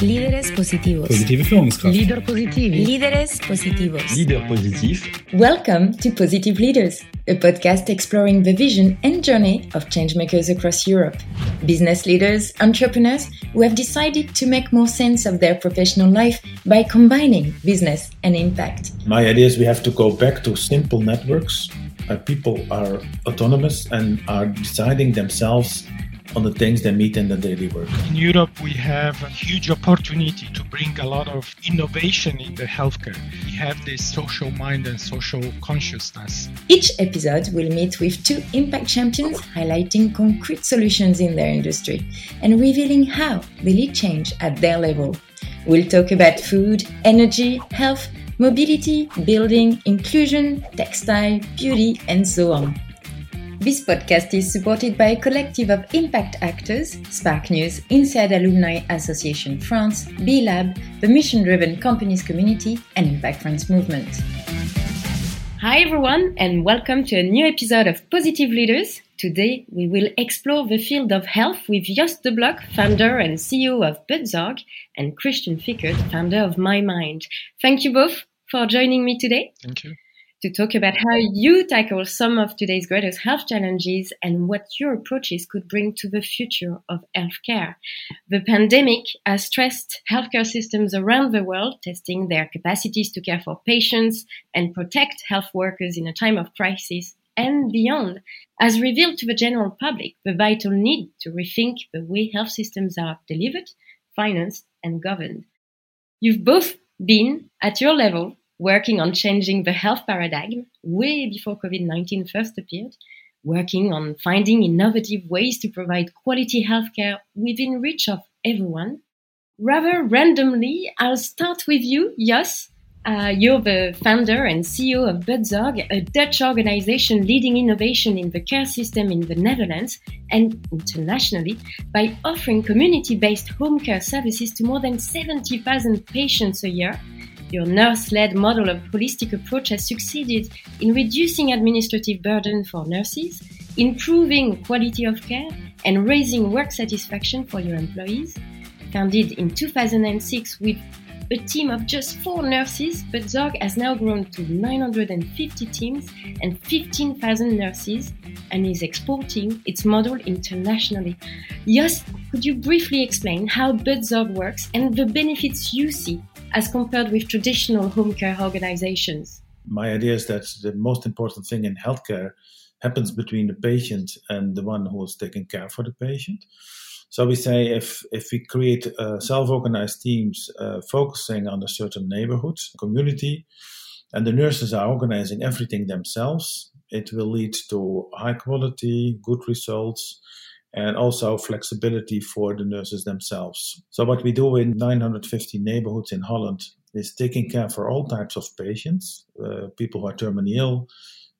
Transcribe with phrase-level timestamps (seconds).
[0.00, 1.08] Líderes positivos.
[1.08, 1.96] Positive Führungskraft.
[1.96, 2.84] Leader positivi.
[2.84, 4.16] Líderes positivos.
[4.16, 5.10] Leader positif.
[5.32, 11.16] Welcome to Positive Leaders, a podcast exploring the vision and journey of changemakers across Europe.
[11.64, 16.82] Business leaders, entrepreneurs who have decided to make more sense of their professional life by
[16.82, 18.92] combining business and impact.
[19.06, 21.70] My idea is we have to go back to simple networks
[22.06, 25.86] where people are autonomous and are deciding themselves
[26.36, 27.88] on the things they meet in their daily work.
[28.08, 32.64] In Europe, we have a huge opportunity to bring a lot of innovation in the
[32.64, 33.16] healthcare.
[33.46, 36.50] We have this social mind and social consciousness.
[36.68, 42.06] Each episode will meet with two impact champions highlighting concrete solutions in their industry
[42.42, 45.16] and revealing how they lead change at their level.
[45.66, 52.78] We'll talk about food, energy, health, mobility, building, inclusion, textile, beauty, and so on.
[53.58, 59.60] This podcast is supported by a collective of impact actors Spark News, INSEAD Alumni Association
[59.60, 64.08] France, B Lab, the mission driven companies community, and Impact France Movement.
[65.60, 69.00] Hi, everyone, and welcome to a new episode of Positive Leaders.
[69.16, 73.88] Today, we will explore the field of health with Jos de Blok, founder and CEO
[73.88, 74.60] of Buurtzorg,
[74.96, 77.26] and Christian Fikert, founder of My Mind.
[77.62, 79.96] Thank you both for joining me today Thank you.
[80.46, 84.92] To talk about how you tackle some of today's greatest health challenges and what your
[84.92, 87.74] approaches could bring to the future of healthcare.
[88.28, 93.60] The pandemic has stressed healthcare systems around the world, testing their capacities to care for
[93.66, 94.24] patients
[94.54, 98.20] and protect health workers in a time of crisis and beyond,
[98.60, 102.96] has revealed to the general public the vital need to rethink the way health systems
[102.96, 103.68] are delivered,
[104.14, 105.44] financed, and governed.
[106.20, 111.86] You've both been at your level working on changing the health paradigm way before COVID
[111.86, 112.94] 19 first appeared,
[113.44, 119.00] working on finding innovative ways to provide quality healthcare within reach of everyone.
[119.58, 122.70] Rather randomly, I'll start with you, Jos.
[123.06, 128.40] Uh, you're the founder and CEO of Buurtzorg, a Dutch organization leading innovation in the
[128.40, 130.00] care system in the Netherlands
[130.32, 131.56] and internationally
[131.92, 137.00] by offering community based home care services to more than 70,000 patients a year.
[137.50, 143.40] Your nurse led model of holistic approach has succeeded in reducing administrative burden for nurses,
[143.76, 145.48] improving quality of care,
[145.84, 148.36] and raising work satisfaction for your employees.
[148.92, 150.76] Founded in 2006 with
[151.30, 156.08] a team of just four nurses, Buurtzorg has now grown to 950 teams
[156.42, 158.12] and 15,000 nurses
[158.50, 161.16] and is exporting its model internationally.
[161.66, 167.10] Jos, could you briefly explain how Buurtzorg works and the benefits you see as compared
[167.10, 169.42] with traditional home care organizations?
[169.66, 172.30] My idea is that the most important thing in healthcare
[172.82, 176.44] happens between the patient and the one who is taking care for the patient.
[177.08, 182.08] So we say if if we create uh, self-organized teams uh, focusing on a certain
[182.08, 183.46] neighborhood community,
[184.12, 190.20] and the nurses are organizing everything themselves, it will lead to high quality, good results,
[190.76, 193.82] and also flexibility for the nurses themselves.
[193.90, 196.62] So what we do in 950 neighborhoods in Holland
[196.94, 200.86] is taking care for all types of patients, uh, people who are terminally ill,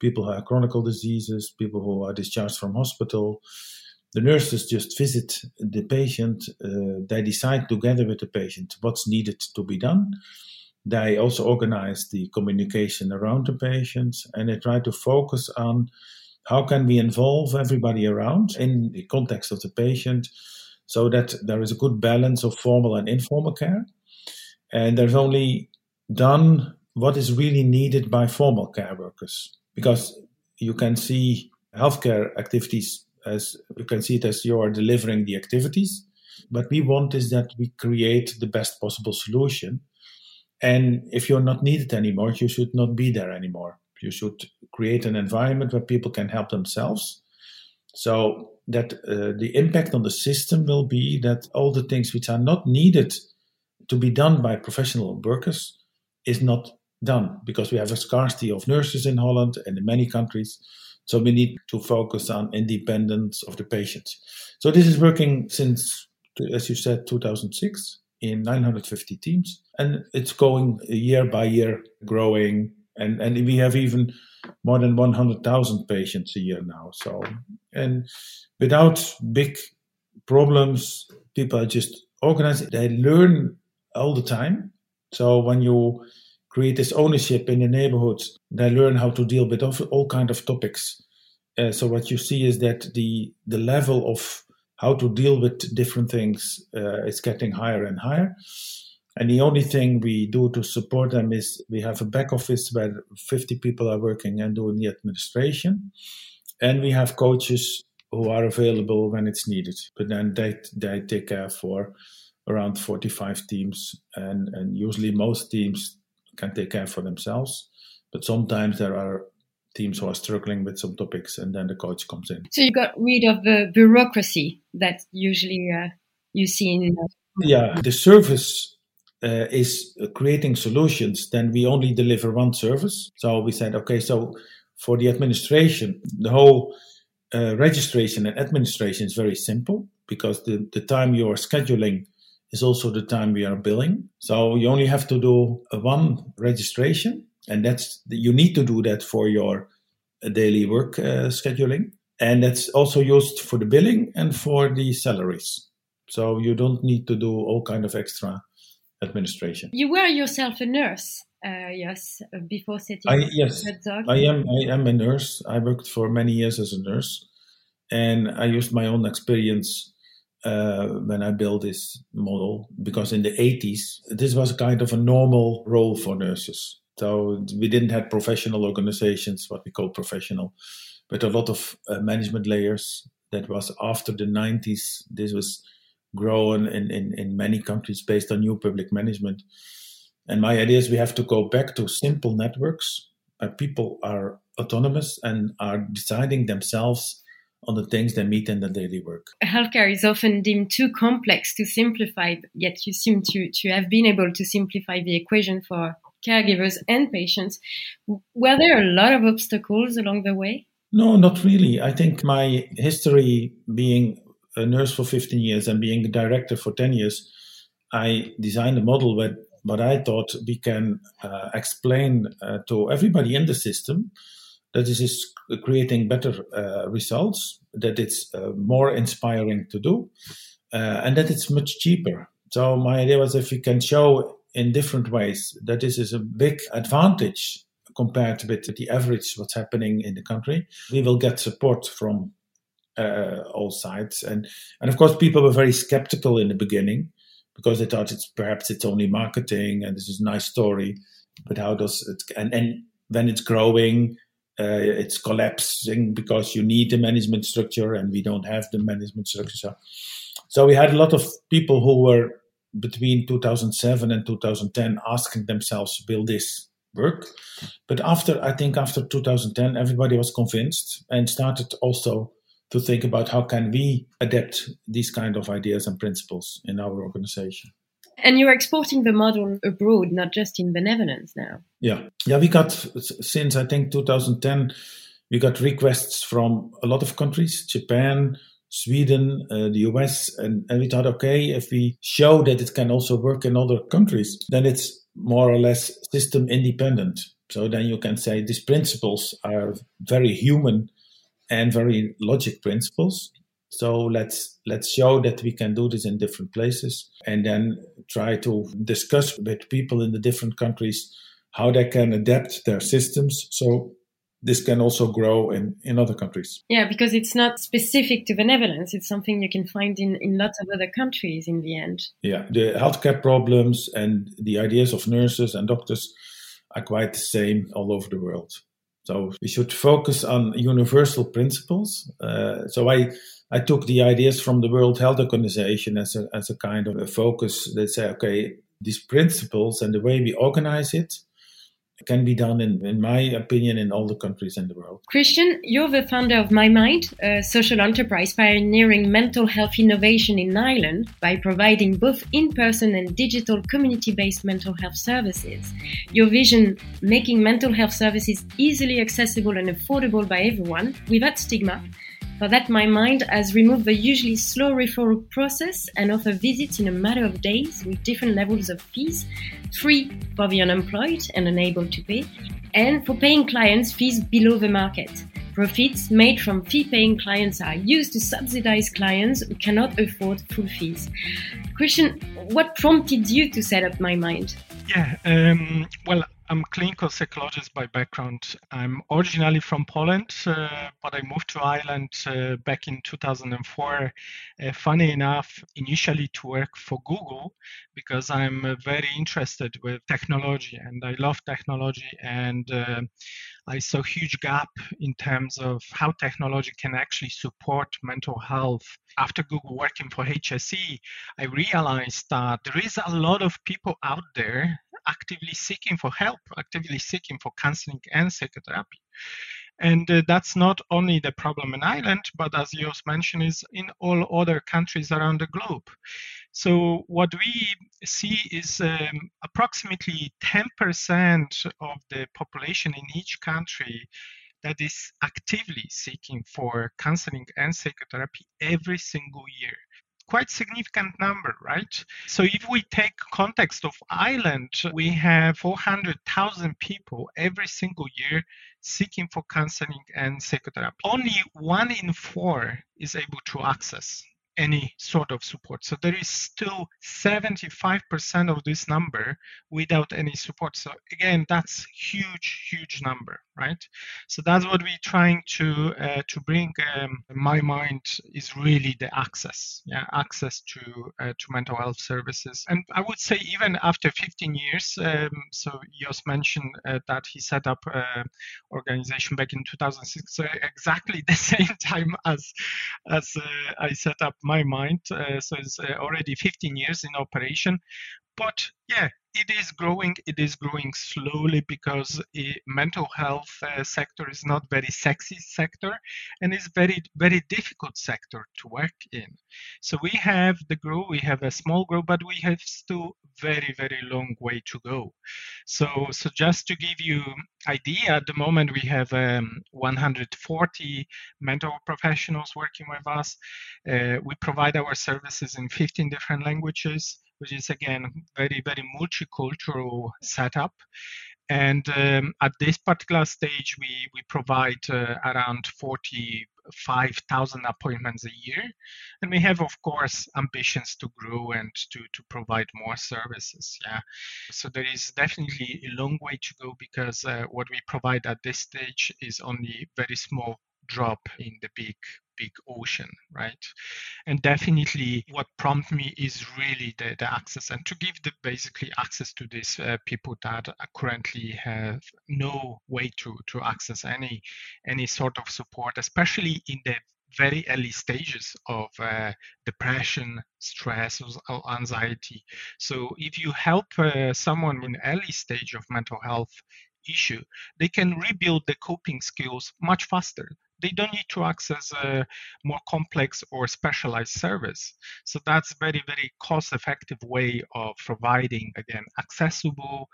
[0.01, 3.41] people who have chronic diseases, people who are discharged from hospital
[4.17, 6.45] the nurses just visit the patient.
[6.65, 10.13] Uh, they decide together with the patient what's needed to be done.
[10.87, 15.91] They also organize the communication around the patients and they try to focus on
[16.47, 20.29] how can we involve everybody around in the context of the patient
[20.87, 23.87] so that there is a good balance of formal and informal care.
[24.73, 25.71] And there's only
[26.13, 30.19] done what is really needed by formal care workers because
[30.59, 35.37] you can see healthcare activities as you can see it as you are delivering the
[35.37, 36.07] activities.
[36.51, 39.81] What we want is that we create the best possible solution.
[40.63, 43.81] And if you're not needed anymore, you should not be there anymore.
[44.07, 44.41] You should
[44.73, 47.23] create an environment where people can help themselves.
[47.95, 52.29] So that uh, the impact on the system will be that all the things which
[52.29, 53.15] are not needed
[53.89, 55.79] to be done by professional workers
[56.27, 56.71] is not
[57.05, 60.59] done because we have a scarcity of nurses in Holland and in many countries.
[61.05, 64.19] So we need to focus on independence of the patients.
[64.59, 66.09] So this is working since,
[66.53, 73.21] as you said, 2006 in 950 teams, and it's going year by year, growing, and
[73.21, 74.13] and we have even
[74.65, 76.91] more than 100,000 patients a year now.
[76.93, 77.23] So
[77.73, 78.09] and
[78.61, 79.59] without big
[80.27, 82.71] problems, people are just organized.
[82.71, 83.57] They learn
[83.95, 84.73] all the time.
[85.13, 86.05] So when you
[86.57, 88.39] create this ownership in the neighborhoods.
[88.51, 91.03] They learn how to deal with all kind of topics.
[91.59, 94.43] Uh, so what you see is that the the level of
[94.77, 98.35] how to deal with different things uh, is getting higher and higher.
[99.17, 102.71] And the only thing we do to support them is we have a back office
[102.73, 105.91] where 50 people are working and doing the administration.
[106.61, 107.83] And we have coaches
[108.13, 109.77] who are available when it's needed.
[109.97, 111.95] But then they, they take care for
[112.47, 113.95] around 45 teams.
[114.15, 115.99] And, and usually most teams
[116.37, 117.71] can take care for themselves.
[118.13, 119.25] But sometimes there are
[119.75, 122.43] teams who are struggling with some topics and then the coach comes in.
[122.51, 125.89] So you got rid of the bureaucracy that usually uh,
[126.35, 126.97] you see in.
[127.43, 128.76] Yeah, the service
[129.23, 133.11] uh, is creating solutions, then we only deliver one service.
[133.17, 134.35] So we said, okay, so
[134.77, 136.75] for the administration, the whole
[137.35, 142.07] uh, registration and administration is very simple because the, the time you are scheduling
[142.53, 144.09] is also the time we are billing.
[144.19, 149.03] So you only have to do one registration, and that's you need to do that
[149.03, 149.69] for your
[150.33, 151.91] daily work uh, scheduling,
[152.21, 155.69] and that's also used for the billing and for the salaries.
[156.09, 158.41] So you don't need to do all kind of extra
[159.03, 159.71] administration.
[159.73, 163.65] You were yourself a nurse, uh, yes, uh, before setting I, yes,
[164.09, 164.45] I am.
[164.49, 165.43] I am a nurse.
[165.49, 167.29] I worked for many years as a nurse,
[167.91, 169.93] and I used my own experience
[170.45, 174.97] uh, when I built this model because in the 80s this was kind of a
[174.97, 176.81] normal role for nurses.
[176.99, 180.55] So we didn't have professional organizations, what we call professional,
[181.11, 183.09] but a lot of uh, management layers.
[183.33, 185.03] That was after the 90s.
[185.11, 185.61] This was
[186.17, 189.43] grown in, in, in many countries based on new public management.
[190.29, 194.41] And my idea is we have to go back to simple networks where people are
[194.59, 197.23] autonomous and are deciding themselves
[197.69, 199.27] on the things they meet in their daily work.
[199.43, 204.07] Healthcare is often deemed too complex to simplify, yet you seem to, to have been
[204.07, 205.97] able to simplify the equation for
[206.27, 207.59] caregivers and patients.
[208.07, 210.67] Were there a lot of obstacles along the way?
[210.93, 211.81] No, not really.
[211.81, 214.21] I think my history being
[214.57, 217.31] a nurse for 15 years and being a director for 10 years,
[217.93, 223.35] I designed a model where what I thought we can uh, explain uh, to everybody
[223.35, 224.13] in the system
[224.75, 225.27] that this is
[225.65, 230.11] creating better uh, results, that it's uh, more inspiring to do,
[230.73, 232.29] uh, and that it's much cheaper.
[232.53, 236.19] So my idea was if we can show in different ways that this is a
[236.19, 237.65] big advantage
[237.97, 242.33] compared with the average what's happening in the country, we will get support from
[242.99, 244.23] uh, all sides.
[244.23, 244.47] And
[244.81, 247.11] and of course, people were very skeptical in the beginning
[247.55, 250.97] because they thought it's perhaps it's only marketing and this is a nice story,
[251.47, 252.23] but how does it?
[252.37, 254.17] And and when it's growing,
[254.59, 259.29] uh, it's collapsing because you need the management structure and we don't have the management
[259.29, 259.57] structure.
[259.57, 259.77] So,
[260.49, 262.31] so we had a lot of people who were
[262.79, 267.27] between 2007 and 2010 asking themselves, will this work?
[267.87, 272.33] But after, I think after 2010, everybody was convinced and started also
[272.71, 277.03] to think about how can we adapt these kind of ideas and principles in our
[277.03, 277.71] organization.
[278.19, 281.61] And you're exporting the model abroad, not just in the Netherlands now.
[281.81, 282.39] Yeah, yeah.
[282.39, 284.73] We got since I think 2010,
[285.31, 288.39] we got requests from a lot of countries: Japan,
[288.71, 292.91] Sweden, uh, the US, and, and we thought, okay, if we show that it can
[292.91, 297.21] also work in other countries, then it's more or less system independent.
[297.51, 300.91] So then you can say these principles are very human
[301.51, 303.31] and very logic principles.
[303.69, 307.77] So let's let's show that we can do this in different places, and then
[308.09, 311.15] try to discuss with people in the different countries
[311.53, 313.49] how they can adapt their systems.
[313.51, 313.93] So
[314.43, 316.63] this can also grow in, in other countries.
[316.69, 318.95] Yeah, because it's not specific to the Netherlands.
[318.95, 322.03] It's something you can find in, in lots of other countries in the end.
[322.23, 326.13] Yeah, the healthcare problems and the ideas of nurses and doctors
[326.77, 328.53] are quite the same all over the world.
[329.07, 332.11] So we should focus on universal principles.
[332.21, 333.13] Uh, so I
[333.51, 336.97] I took the ideas from the World Health Organization as a as a kind of
[336.97, 341.15] a focus that say, okay, these principles and the way we organize it
[342.05, 345.01] can be done, in, in my opinion, in all the countries in the world.
[345.07, 350.57] Christian, you're the founder of My Mind, a social enterprise pioneering mental health innovation in
[350.57, 355.73] Ireland by providing both in person and digital community based mental health services.
[356.13, 361.83] Your vision, making mental health services easily accessible and affordable by everyone without stigma,
[362.39, 366.89] for that, my mind has removed the usually slow referral process and offer visits in
[366.89, 369.27] a matter of days with different levels of fees,
[369.81, 372.25] free for the unemployed and unable to pay,
[372.75, 375.25] and for paying clients fees below the market.
[375.55, 380.69] Profits made from fee paying clients are used to subsidize clients who cannot afford full
[380.69, 381.09] fees.
[381.75, 384.55] Christian, what prompted you to set up My Mind?
[384.89, 388.55] Yeah, um, well, I'm clinical psychologist by background.
[388.71, 394.13] I'm originally from Poland, uh, but I moved to Ireland uh, back in 2004.
[394.63, 397.53] Uh, funny enough, initially to work for Google
[397.97, 403.01] because I'm uh, very interested with technology and I love technology and uh,
[403.69, 404.69] I saw huge gap
[405.01, 408.87] in terms of how technology can actually support mental health.
[409.19, 411.01] After Google working for HSE,
[411.41, 416.41] I realized that there is a lot of people out there actively seeking for help,
[416.59, 418.99] actively seeking for counseling and psychotherapy.
[419.79, 423.91] And uh, that's not only the problem in Ireland, but as Jos mentioned, is in
[424.01, 425.87] all other countries around the globe.
[426.53, 434.09] So what we see is um, approximately 10% of the population in each country
[434.63, 439.77] that is actively seeking for counseling and psychotherapy every single year
[440.29, 442.05] quite significant number, right?
[442.27, 448.43] So if we take context of Ireland, we have 400,000 people every single year
[448.81, 450.97] seeking for counseling and psychotherapy.
[451.05, 454.23] Only one in four is able to access
[454.57, 455.85] any sort of support.
[455.85, 459.37] So there is still 75% of this number
[459.71, 460.77] without any support.
[460.77, 463.83] So again, that's huge, huge number, right?
[464.29, 466.73] So that's what we're trying to uh, to bring.
[466.97, 468.03] Um, my mind
[468.35, 470.81] is really the access, yeah, access to
[471.21, 472.65] uh, to mental health services.
[472.69, 477.41] And I would say even after 15 years, um, so Jos mentioned uh, that he
[477.41, 478.27] set up an
[478.73, 482.53] organization back in 2006, so exactly the same time as
[483.11, 485.01] as uh, I set up my mind.
[485.11, 487.79] Uh, so it's uh, already 15 years in operation.
[488.37, 490.15] But yeah, it is growing.
[490.27, 492.23] It is growing slowly because
[492.67, 495.93] mental health uh, sector is not very sexy sector,
[496.41, 499.27] and is very very difficult sector to work in.
[499.81, 501.07] So we have the grow.
[501.09, 505.13] We have a small grow, but we have still very very long way to go.
[505.67, 507.23] So so just to give you
[507.69, 511.09] idea, at the moment we have um, 140
[511.41, 513.37] mental professionals working with us.
[513.91, 520.11] Uh, we provide our services in 15 different languages which is again very very multicultural
[520.23, 520.73] setup.
[521.49, 528.65] And um, at this particular stage we we provide uh, around 45,000 appointments a year.
[529.23, 534.01] And we have of course ambitions to grow and to to provide more services yeah.
[534.51, 538.43] So there is definitely a long way to go because uh, what we provide at
[538.43, 541.97] this stage is only very small drop in the big
[542.37, 543.65] big ocean, right?
[544.27, 548.91] And definitely what prompted me is really the, the access and to give the basically
[548.99, 554.43] access to these uh, people that currently have no way to, to access any
[554.89, 556.95] any sort of support, especially in the
[557.37, 559.33] very early stages of uh,
[559.65, 562.45] depression, stress, or anxiety.
[562.79, 566.53] So if you help uh, someone in early stage of mental health
[567.09, 567.43] issue,
[567.79, 570.49] they can rebuild the coping skills much faster
[570.81, 572.27] they don't need to access a
[572.65, 574.95] more complex or specialized service.
[575.25, 580.09] So that's very, very cost-effective way of providing, again, accessible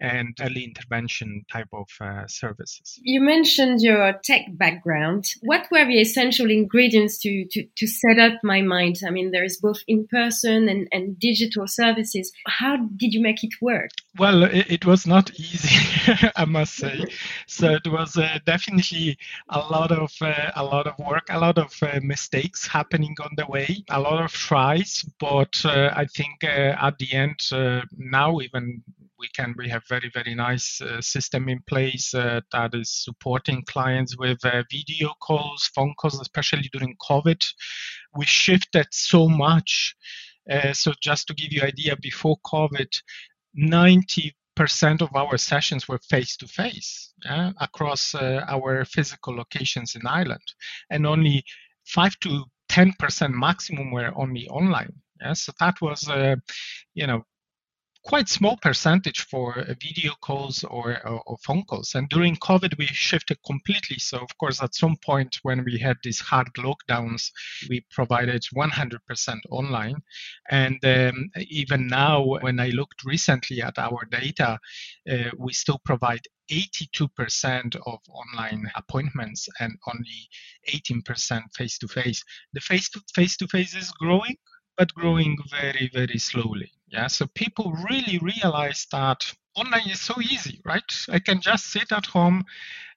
[0.00, 2.98] and early intervention type of uh, services.
[3.02, 5.24] You mentioned your tech background.
[5.42, 8.96] What were the essential ingredients to, to, to set up my mind?
[9.06, 12.32] I mean, there is both in-person and, and digital services.
[12.46, 13.90] How did you make it work?
[14.18, 15.76] Well, it, it was not easy,
[16.36, 17.04] I must say.
[17.46, 19.18] So it was uh, definitely
[19.50, 23.30] a lot of uh, a lot of work, a lot of uh, mistakes happening on
[23.36, 25.04] the way, a lot of tries.
[25.18, 28.82] But uh, I think uh, at the end, uh, now even
[29.18, 33.62] we can we have very very nice uh, system in place uh, that is supporting
[33.64, 37.42] clients with uh, video calls phone calls especially during covid
[38.14, 39.96] we shifted so much
[40.74, 42.88] so just to give you idea before covid
[43.56, 47.12] 90 percent of our sessions were face to face
[47.60, 50.54] across uh, our physical locations in Ireland,
[50.90, 51.44] and only
[51.84, 54.92] five to ten percent maximum were only online.
[55.20, 56.36] Yeah, so that was, uh,
[56.94, 57.22] you know,
[58.06, 61.96] quite small percentage for uh, video calls or, or, or, phone calls.
[61.96, 63.98] And during COVID, we shifted completely.
[63.98, 67.32] So, of course, at some point when we had these hard lockdowns,
[67.68, 69.96] we provided 100% online.
[70.50, 74.60] And um, even now, when I looked recently at our data,
[75.10, 80.28] uh, we still provide 82% of online appointments and only
[80.72, 82.22] 18% face to face.
[82.52, 82.88] The face
[83.38, 84.36] to face is growing,
[84.78, 86.70] but growing very, very slowly.
[86.88, 89.24] Yeah, so people really realize that
[89.56, 91.06] online is so easy, right?
[91.08, 92.44] I can just sit at home,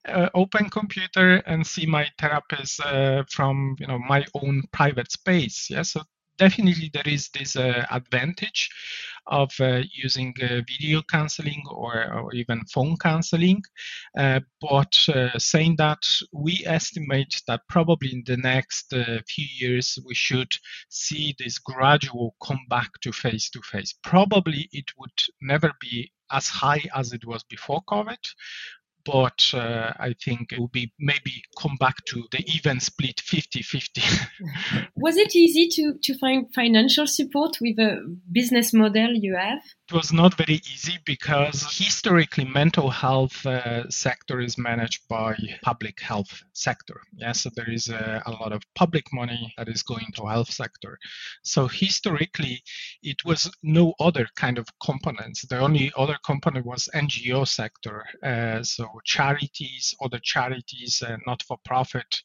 [0.08, 5.69] uh, open computer, and see my therapist uh, from you know my own private space.
[5.69, 6.01] Yeah, so
[6.38, 8.69] definitely there is this uh, advantage.
[9.29, 13.62] Of uh, using uh, video counseling or, or, even phone counseling.
[14.17, 14.93] Uh, but
[15.38, 18.93] saying that, we estimate that probably in the next
[19.27, 20.51] few years we should
[20.89, 23.93] see this gradual come back to face to face.
[24.03, 28.17] Probably it would never be as high as it was before COVID,
[29.06, 33.62] but uh, I think it will be maybe come back to the even split 50
[33.62, 34.01] 50.
[34.96, 39.62] was it easy to, to find financial support with a business model you have?
[39.89, 46.00] It was not very easy because historically mental health uh, sector is managed by public
[46.00, 47.01] health sector.
[47.15, 50.51] Yeah, so there is a, a lot of public money that is going to health
[50.51, 51.00] sector.
[51.41, 52.62] So historically,
[53.01, 55.48] it was no other kind of components.
[55.48, 58.05] The only other component was NGO sector.
[58.24, 62.22] Uh, so charities, other charities, uh, not-for-profit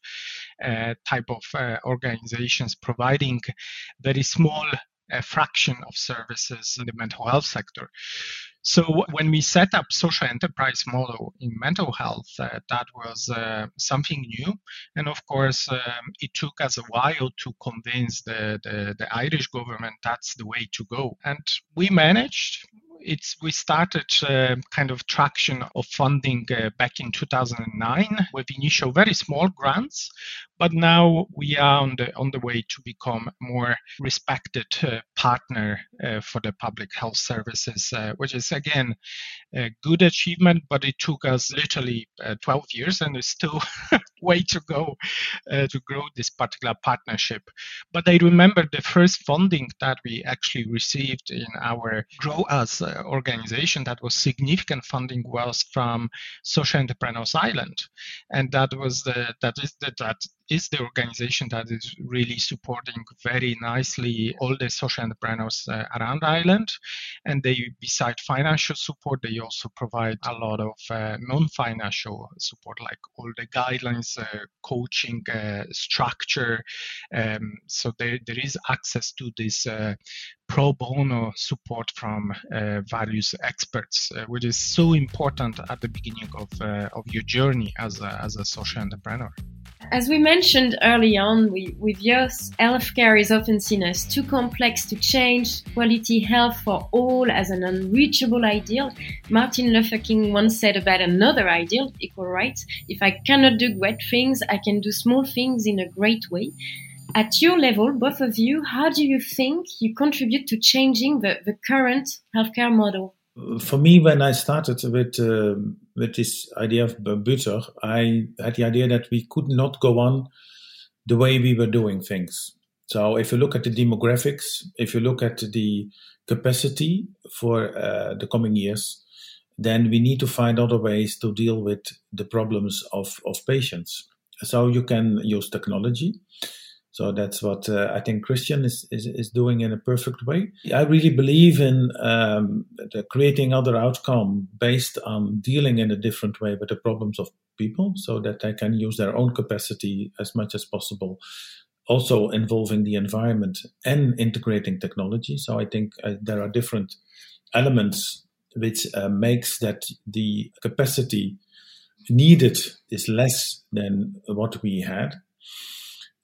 [0.63, 3.41] uh, type of uh, organizations providing
[4.01, 4.67] very small
[5.11, 7.89] a fraction of services in the mental health sector.
[8.61, 13.67] So when we set up social enterprise model in mental health, uh, that was uh,
[13.77, 14.53] something new,
[14.95, 19.47] and of course um, it took us a while to convince the, the, the Irish
[19.47, 21.45] government that's the way to go, and
[21.75, 22.67] we managed
[23.05, 28.91] it's we started uh, kind of traction of funding uh, back in 2009 with initial
[28.91, 30.11] very small grants
[30.57, 35.79] but now we are on the on the way to become more respected uh, partner
[36.03, 38.95] uh, for the public health services uh, which is again
[39.55, 43.61] a good achievement but it took us literally uh, 12 years and there's still
[44.21, 44.95] way to go
[45.51, 47.41] to grow this particular partnership.
[47.93, 52.65] But i remember the first funding that we actually received in our grow uh,
[53.03, 56.09] organization that was significant funding was from
[56.43, 57.77] social entrepreneurs Ireland,
[58.31, 60.17] and that was the that is the, that
[60.49, 66.23] is the organization that is really supporting very nicely all the social entrepreneurs uh, around
[66.23, 66.69] Ireland.
[67.25, 72.99] And they, beside financial support, they also provide a lot of uh, non-financial support, like
[73.17, 76.63] all the guidelines, uh, coaching, uh, structure.
[77.13, 79.95] Um, so there, there is access to this uh,
[80.47, 86.29] pro bono support from uh, various experts, uh, which is so important at the beginning
[86.37, 89.33] of, uh, of your journey as a, as a social entrepreneur.
[89.91, 94.85] As we mentioned early on, we, with years, healthcare is often seen as too complex
[94.87, 98.91] to change, quality health for all as an unreachable ideal.
[99.29, 104.01] Martin Luther King once said about another ideal, equal rights, if I cannot do great
[104.09, 106.51] things, I can do small things in a great way.
[107.13, 111.39] At your level, both of you, how do you think you contribute to changing the,
[111.45, 113.15] the current healthcare model?
[113.59, 115.55] For me, when I started with uh,
[115.95, 120.27] with this idea of Buurtzorg, I had the idea that we could not go on
[121.05, 122.51] the way we were doing things.
[122.87, 124.43] So if you look at the demographics,
[124.77, 125.89] if you look at the
[126.27, 127.07] capacity
[127.39, 129.03] for uh, the coming years,
[129.57, 134.07] then we need to find other ways to deal with the problems of, of patients.
[134.43, 136.13] So you can use technology.
[136.95, 140.53] So that's what uh, I think Christian is, is, is doing in a perfect way.
[140.73, 142.63] I really believe in um,
[143.09, 147.27] creating other outcome based on dealing in a different way with the problems of
[147.57, 151.19] people so that they can use their own capacity as much as possible.
[151.89, 155.35] Also involving the environment and integrating technology.
[155.35, 156.95] So I think uh, there are different
[157.53, 161.35] elements which uh, makes that the capacity
[162.09, 162.57] needed
[162.89, 165.15] is less than what we had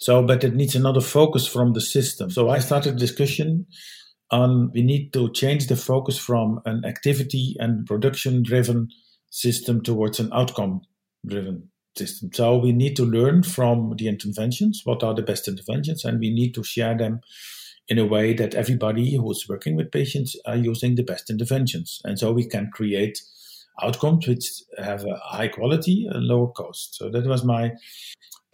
[0.01, 2.31] so, but it needs another focus from the system.
[2.31, 3.67] So I started a discussion
[4.31, 8.89] on we need to change the focus from an activity and production driven
[9.29, 10.81] system towards an outcome
[11.27, 12.31] driven system.
[12.33, 16.33] So we need to learn from the interventions, what are the best interventions, and we
[16.33, 17.21] need to share them
[17.87, 22.01] in a way that everybody who's working with patients are using the best interventions.
[22.03, 23.19] And so we can create
[23.83, 24.45] outcomes which
[24.79, 26.95] have a high quality and lower cost.
[26.95, 27.73] So that was my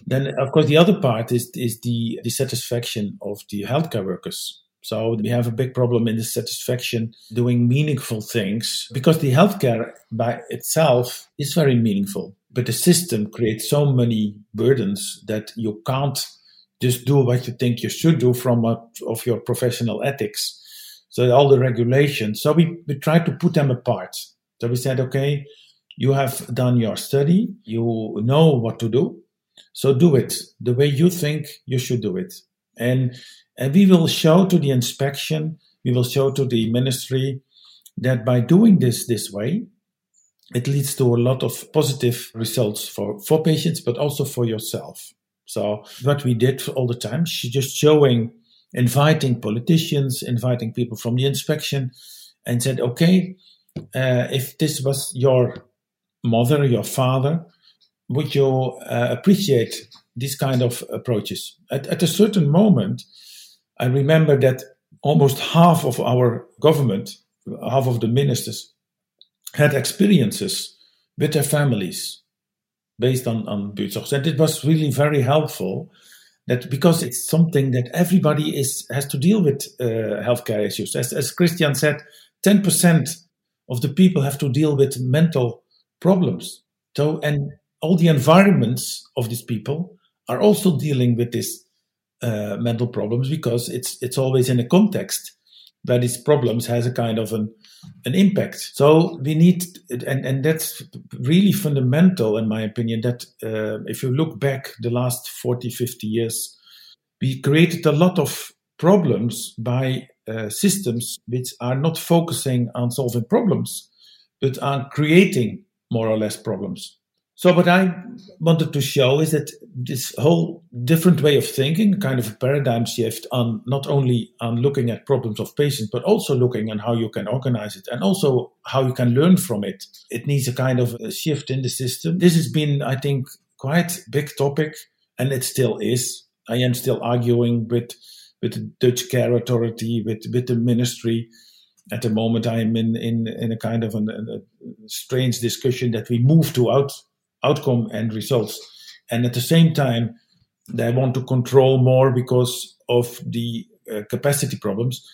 [0.06, 4.64] then, of course, the other part is is the dissatisfaction of the healthcare workers.
[4.82, 9.92] So we have a big problem in the satisfaction doing meaningful things because the healthcare
[10.12, 16.26] by itself is very meaningful, but the system creates so many burdens that you can't
[16.82, 20.58] just do what you think you should do from a, of your professional ethics.
[21.10, 22.42] So all the regulations.
[22.42, 24.16] So we, we try to put them apart.
[24.62, 25.46] So we said, okay,
[25.98, 29.22] you have done your study, you know what to do,
[29.74, 32.34] so do it the way you think you should do it.
[32.78, 33.16] And,
[33.58, 37.42] and we will show to the inspection, we will show to the ministry
[37.98, 39.66] that by doing this this way,
[40.56, 45.12] it leads to a lot of positive results for, for patients, but also for yourself.
[45.46, 48.32] So what we did all the time, she just showing,
[48.74, 51.92] inviting politicians, inviting people from the inspection,
[52.46, 53.36] and said, okay,
[53.78, 55.66] uh, if this was your
[56.24, 57.46] mother, your father,
[58.10, 61.58] would you uh, appreciate these kind of approaches?
[61.72, 63.04] At, at a certain moment,
[63.80, 64.64] I remember that
[65.02, 67.12] almost half of our government,
[67.70, 68.74] half of the ministers,
[69.54, 70.78] had experiences
[71.18, 72.22] with their families
[73.00, 74.12] based on, on buurtzorg.
[74.12, 75.92] And it was really very helpful
[76.48, 80.96] that because it's something that everybody is has to deal with uh, healthcare issues.
[80.96, 82.02] As, as Christian said,
[82.46, 83.18] 10%
[83.70, 85.64] of the people have to deal with mental
[86.00, 86.64] problems.
[86.96, 87.52] So, and
[87.88, 89.96] all the environments of these people
[90.28, 91.64] are also dealing with these
[92.22, 95.32] uh, mental problems because it's it's always in a context
[95.86, 97.50] where these problems has a kind of an
[98.04, 98.56] an impact.
[98.74, 100.84] So we need, and and that's
[101.20, 103.02] really fundamental in my opinion.
[103.02, 106.58] That uh, if you look back the last 40, 50 years,
[107.22, 113.24] we created a lot of problems by uh, systems which are not focusing on solving
[113.30, 113.90] problems,
[114.42, 116.98] but on creating more or less problems.
[117.38, 117.94] So what I
[118.40, 122.86] wanted to show is that this whole different way of thinking, kind of a paradigm
[122.86, 126.94] shift on not only on looking at problems of patients, but also looking on how
[126.94, 129.86] you can organize it and also how you can learn from it.
[130.10, 132.18] It needs a kind of a shift in the system.
[132.18, 133.28] This has been, I think,
[133.60, 134.76] quite big topic,
[135.20, 136.24] and it still is.
[136.50, 137.92] I am still arguing with
[138.42, 141.30] with the Dutch Care Authority, with with the ministry.
[141.92, 144.40] At the moment, I am in in, in a kind of an, a
[144.88, 146.92] strange discussion that we move to out
[147.44, 148.60] outcome and results,
[149.12, 150.16] and at the same time,
[150.72, 155.06] they want to control more because of the uh, capacity problems.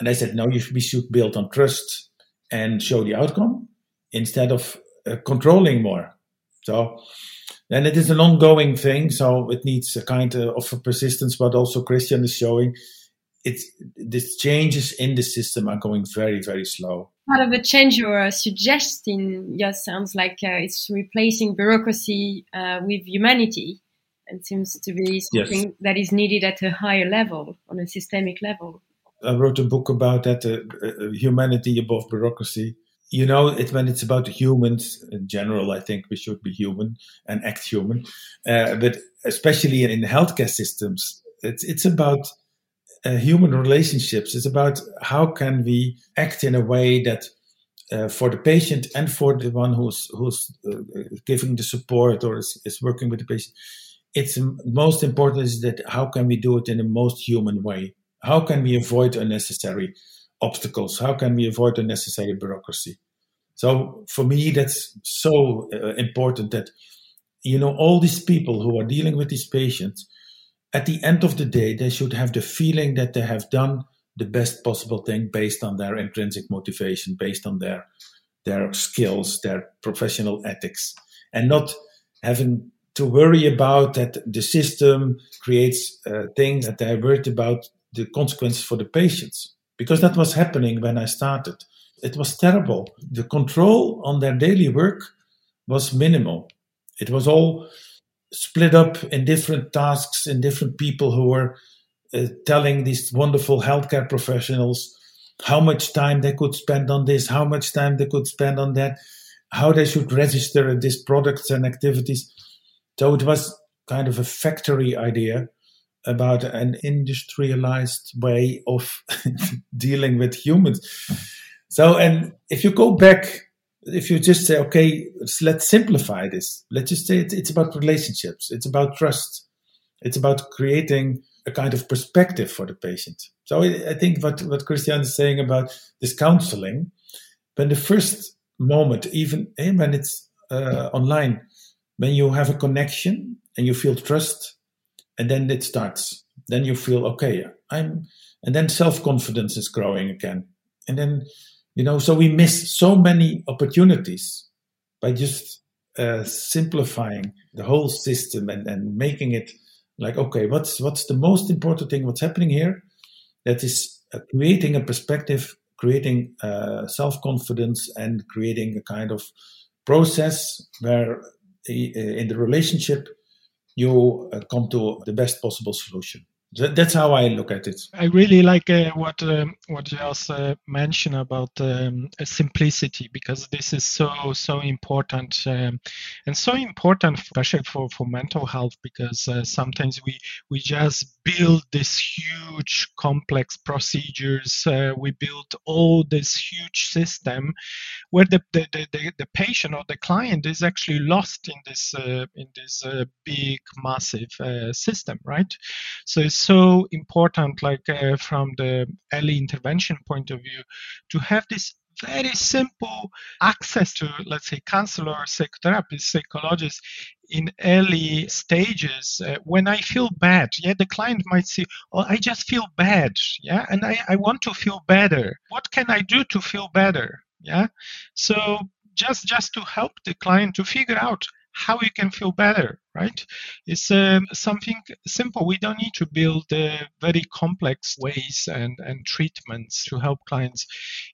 [0.00, 2.10] And I said, no, you should, we should build on trust
[2.50, 3.68] and show the outcome
[4.12, 4.76] instead of
[5.06, 6.16] uh, controlling more.
[6.62, 6.98] So
[7.70, 11.36] and it is an ongoing thing, so it needs a kind of a persistence.
[11.36, 12.74] But also, Christian is showing
[13.44, 13.64] it's
[13.96, 17.10] the changes in the system are going very, very slow.
[17.28, 23.06] Part of the change you're suggesting, yes, sounds like uh, it's replacing bureaucracy uh, with
[23.06, 23.80] humanity,
[24.26, 25.72] and seems to be something yes.
[25.80, 28.82] that is needed at a higher level, on a systemic level.
[29.22, 32.76] I wrote a book about that, uh, uh humanity above bureaucracy
[33.10, 36.96] you know, it, when it's about humans in general, I think we should be human
[37.26, 38.04] and act human.
[38.46, 42.26] Uh, but especially in healthcare systems, it's it's about
[43.04, 44.34] uh, human relationships.
[44.34, 47.24] It's about how can we act in a way that
[47.90, 50.78] uh, for the patient and for the one who's who's uh,
[51.26, 53.54] giving the support or is, is working with the patient.
[54.14, 57.94] It's most important is that how can we do it in the most human way?
[58.22, 59.94] How can we avoid unnecessary
[60.40, 60.98] obstacles?
[60.98, 62.98] How can we avoid unnecessary bureaucracy?
[63.54, 66.70] So for me, that's so uh, important that
[67.42, 70.08] you know all these people who are dealing with these patients.
[70.72, 73.84] At the end of the day, they should have the feeling that they have done
[74.16, 77.86] the best possible thing based on their intrinsic motivation, based on their
[78.44, 80.94] their skills, their professional ethics,
[81.32, 81.74] and not
[82.22, 88.06] having to worry about that the system creates uh, things that they're worried about the
[88.06, 91.64] consequences for the patients because that was happening when I started.
[92.02, 92.88] It was terrible.
[93.10, 95.02] The control on their daily work
[95.66, 96.48] was minimal.
[97.00, 97.68] It was all
[98.32, 101.56] split up in different tasks in different people who were
[102.14, 104.94] uh, telling these wonderful healthcare professionals
[105.44, 108.72] how much time they could spend on this, how much time they could spend on
[108.74, 108.98] that,
[109.52, 112.32] how they should register these products and activities.
[112.98, 113.56] So it was
[113.88, 115.48] kind of a factory idea
[116.06, 119.02] about an industrialized way of
[119.76, 120.80] dealing with humans.
[121.68, 123.47] So, and if you go back,
[123.94, 125.08] if you just say, okay,
[125.40, 126.64] let's simplify this.
[126.70, 128.50] Let's just say it's about relationships.
[128.50, 129.46] It's about trust.
[130.02, 133.22] It's about creating a kind of perspective for the patient.
[133.44, 136.90] So I think what, what Christian is saying about this counseling,
[137.56, 141.40] when the first moment, even eh, when it's uh, online,
[141.96, 144.56] when you have a connection and you feel trust,
[145.18, 146.24] and then it starts.
[146.46, 147.44] Then you feel okay.
[147.70, 148.06] I'm,
[148.44, 150.46] and then self confidence is growing again,
[150.86, 151.26] and then
[151.78, 154.48] you know, so we miss so many opportunities
[155.00, 155.62] by just
[155.96, 159.52] uh, simplifying the whole system and, and making it
[159.96, 162.04] like, okay, what's what's the most important thing?
[162.04, 162.82] What's happening here?
[163.44, 169.22] That is uh, creating a perspective, creating uh, self confidence, and creating a kind of
[169.86, 173.06] process where uh, in the relationship
[173.76, 176.26] you uh, come to the best possible solution.
[176.52, 177.80] That's how I look at it.
[177.92, 183.74] I really like uh, what um, what you also mentioned about um, simplicity because this
[183.74, 185.78] is so so important um,
[186.26, 190.18] and so important, especially for, for mental health, because uh, sometimes we
[190.50, 194.66] we just build this huge complex procedures.
[194.66, 197.52] Uh, we build all this huge system
[198.10, 202.24] where the the, the, the, patient or the client is actually lost in this uh,
[202.36, 205.54] in this uh, big massive uh, system, right?
[206.06, 210.62] So so important, like uh, from the early intervention point of view,
[211.10, 211.74] to have this
[212.04, 216.80] very simple access to, let's say, counselor, psychotherapist, psychologist
[217.30, 220.50] in early stages uh, when I feel bad.
[220.60, 223.12] Yeah, the client might say, Oh, I just feel bad.
[223.42, 225.36] Yeah, and I, I want to feel better.
[225.48, 227.20] What can I do to feel better?
[227.40, 227.68] Yeah,
[228.14, 228.58] so
[228.94, 231.24] just just to help the client to figure out
[231.58, 233.26] how you can feel better, right?
[233.66, 235.44] It's um, something simple.
[235.44, 240.66] We don't need to build uh, very complex ways and, and treatments to help clients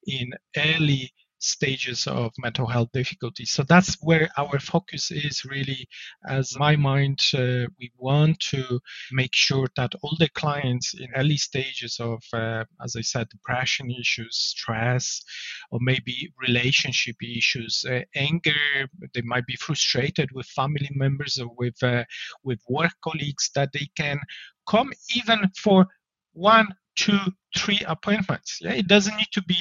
[0.06, 1.10] in early
[1.44, 3.50] stages of mental health difficulties.
[3.50, 5.86] So that's where our focus is really,
[6.28, 8.80] as my mind, uh, we want to
[9.12, 13.90] make sure that all the clients in early stages of, uh, as I said, depression
[13.90, 15.22] issues, stress,
[15.70, 18.52] or maybe relationship issues, uh, anger,
[19.12, 22.04] they might be frustrated with family members or with uh,
[22.42, 24.18] with work colleagues, that they can
[24.68, 25.86] come even for
[26.32, 27.18] one, two,
[27.56, 28.58] three appointments.
[28.60, 29.58] Yeah, it doesn't need to be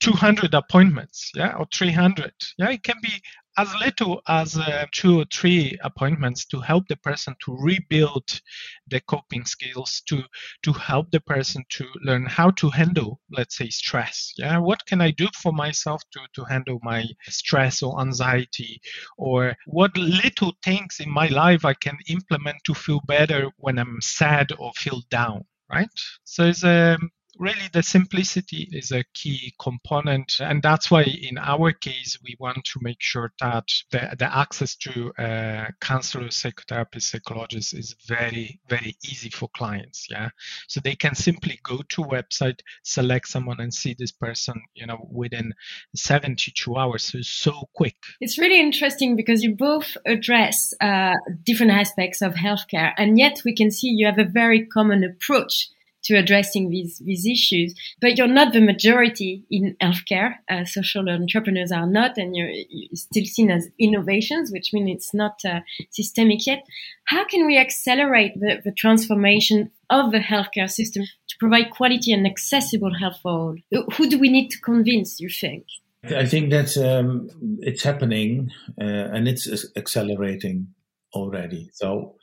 [0.00, 2.32] 200 appointments, yeah, or 300.
[2.58, 3.22] Yeah, it can be
[3.56, 8.40] as little as uh, two or three appointments to help the person to rebuild
[8.88, 10.22] the coping skills, to
[10.62, 14.32] to help the person to learn how to handle, let's say, stress.
[14.38, 18.80] Yeah, what can I do for myself to to handle my stress or anxiety,
[19.18, 24.00] or what little things in my life I can implement to feel better when I'm
[24.00, 25.44] sad or feel down.
[25.70, 25.88] Right.
[26.24, 31.38] So it's a um, really the simplicity is a key component and that's why in
[31.38, 37.10] our case we want to make sure that the, the access to uh, counselors psychotherapists
[37.10, 40.28] psychologists is very very easy for clients yeah?
[40.68, 45.08] So they can simply go to website select someone and see this person you know
[45.10, 45.52] within
[45.94, 47.04] 72 hours.
[47.04, 47.96] So so quick.
[48.20, 53.54] It's really interesting because you both address uh, different aspects of healthcare and yet we
[53.54, 55.68] can see you have a very common approach
[56.04, 57.74] to addressing these these issues.
[58.00, 60.36] But you're not the majority in healthcare.
[60.50, 65.14] Uh, social entrepreneurs are not, and you're, you're, still seen as innovations, which means it's
[65.14, 65.60] not uh,
[65.90, 66.64] systemic yet.
[67.04, 72.26] How can we accelerate the, the transformation of the healthcare system to provide quality and
[72.26, 73.56] accessible health for all?
[73.96, 75.20] Who do we need to convince?
[75.20, 75.64] You think?
[76.04, 77.28] I think that um,
[77.60, 80.68] it's happening uh, and it's accelerating
[81.12, 81.70] already.
[81.74, 82.16] So,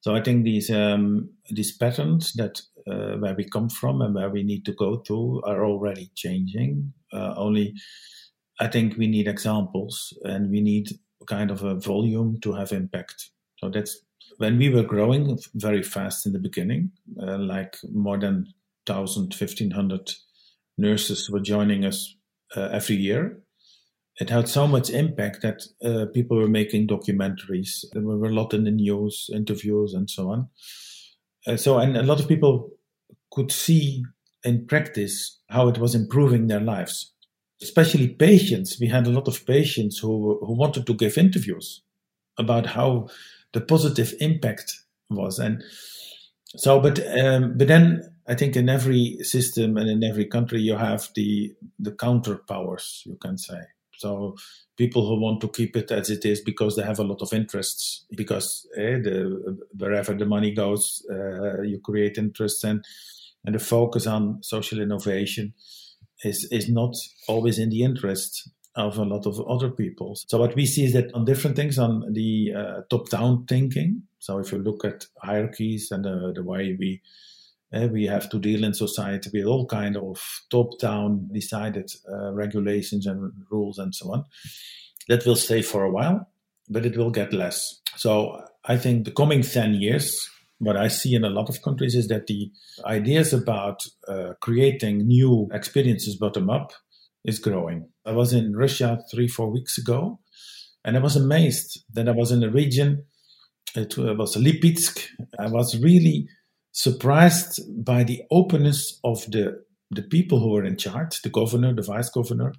[0.00, 4.30] so I think these um, these patterns that uh, where we come from and where
[4.30, 6.92] we need to go to are already changing.
[7.12, 7.74] Uh, only,
[8.60, 10.90] I think we need examples and we need
[11.26, 13.30] kind of a volume to have impact.
[13.58, 14.00] So that's
[14.38, 18.46] when we were growing very fast in the beginning, uh, like more than
[18.86, 20.12] 1,000, 1,500
[20.78, 22.14] nurses were joining us
[22.56, 23.40] uh, every year.
[24.18, 27.84] It had so much impact that uh, people were making documentaries.
[27.92, 30.48] There were a lot in the news, interviews, and so on.
[31.46, 32.70] Uh, so, and a lot of people
[33.30, 34.04] could see
[34.44, 37.12] in practice how it was improving their lives.
[37.62, 38.78] Especially patients.
[38.80, 41.82] We had a lot of patients who, who wanted to give interviews
[42.38, 43.08] about how
[43.52, 44.72] the positive impact
[45.10, 45.38] was.
[45.38, 45.62] And
[46.56, 50.76] so, but, um, but then I think in every system and in every country, you
[50.76, 53.60] have the, the counter powers, you can say.
[54.00, 54.36] So
[54.76, 57.32] people who want to keep it as it is because they have a lot of
[57.32, 62.84] interests, because eh, the, wherever the money goes, uh, you create interests and
[63.44, 65.54] and the focus on social innovation
[66.24, 66.94] is is not
[67.28, 70.16] always in the interest of a lot of other people.
[70.28, 74.02] So what we see is that on different things, on the uh, top-down thinking.
[74.20, 77.02] So if you look at hierarchies and uh, the way we
[77.72, 83.32] we have to deal in society with all kind of top-down decided uh, regulations and
[83.50, 84.24] rules and so on,
[85.08, 86.28] that will stay for a while,
[86.68, 87.80] but it will get less.
[87.96, 90.28] So I think the coming ten years
[90.60, 92.50] what I see in a lot of countries is that the
[92.84, 96.72] ideas about uh, creating new experiences bottom up
[97.24, 97.88] is growing.
[98.04, 100.20] I was in Russia three, four weeks ago,
[100.84, 103.04] and I was amazed that I was in a region,
[103.74, 105.06] it was Lipetsk.
[105.38, 106.28] I was really
[106.72, 111.82] surprised by the openness of the, the people who were in charge, the governor, the
[111.82, 112.52] vice governor,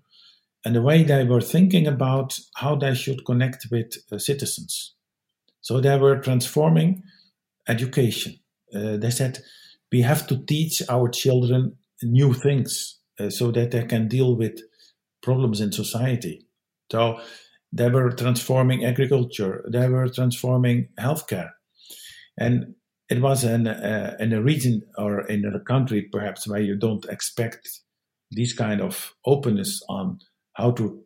[0.66, 4.96] and the way they were thinking about how they should connect with uh, citizens.
[5.62, 7.04] So they were transforming
[7.68, 8.40] education.
[8.76, 9.40] uh, they said
[9.92, 14.60] we have to teach our children new things uh, so that they can deal with
[15.22, 16.46] problems in society.
[16.92, 17.20] So
[17.72, 21.52] they were transforming agriculture, they were transforming healthcare.
[22.38, 22.76] And
[23.12, 27.06] it was in, uh, in a region or in a country perhaps where you don't
[27.06, 27.70] expect
[28.32, 30.18] this kind of openness on
[30.54, 31.04] how to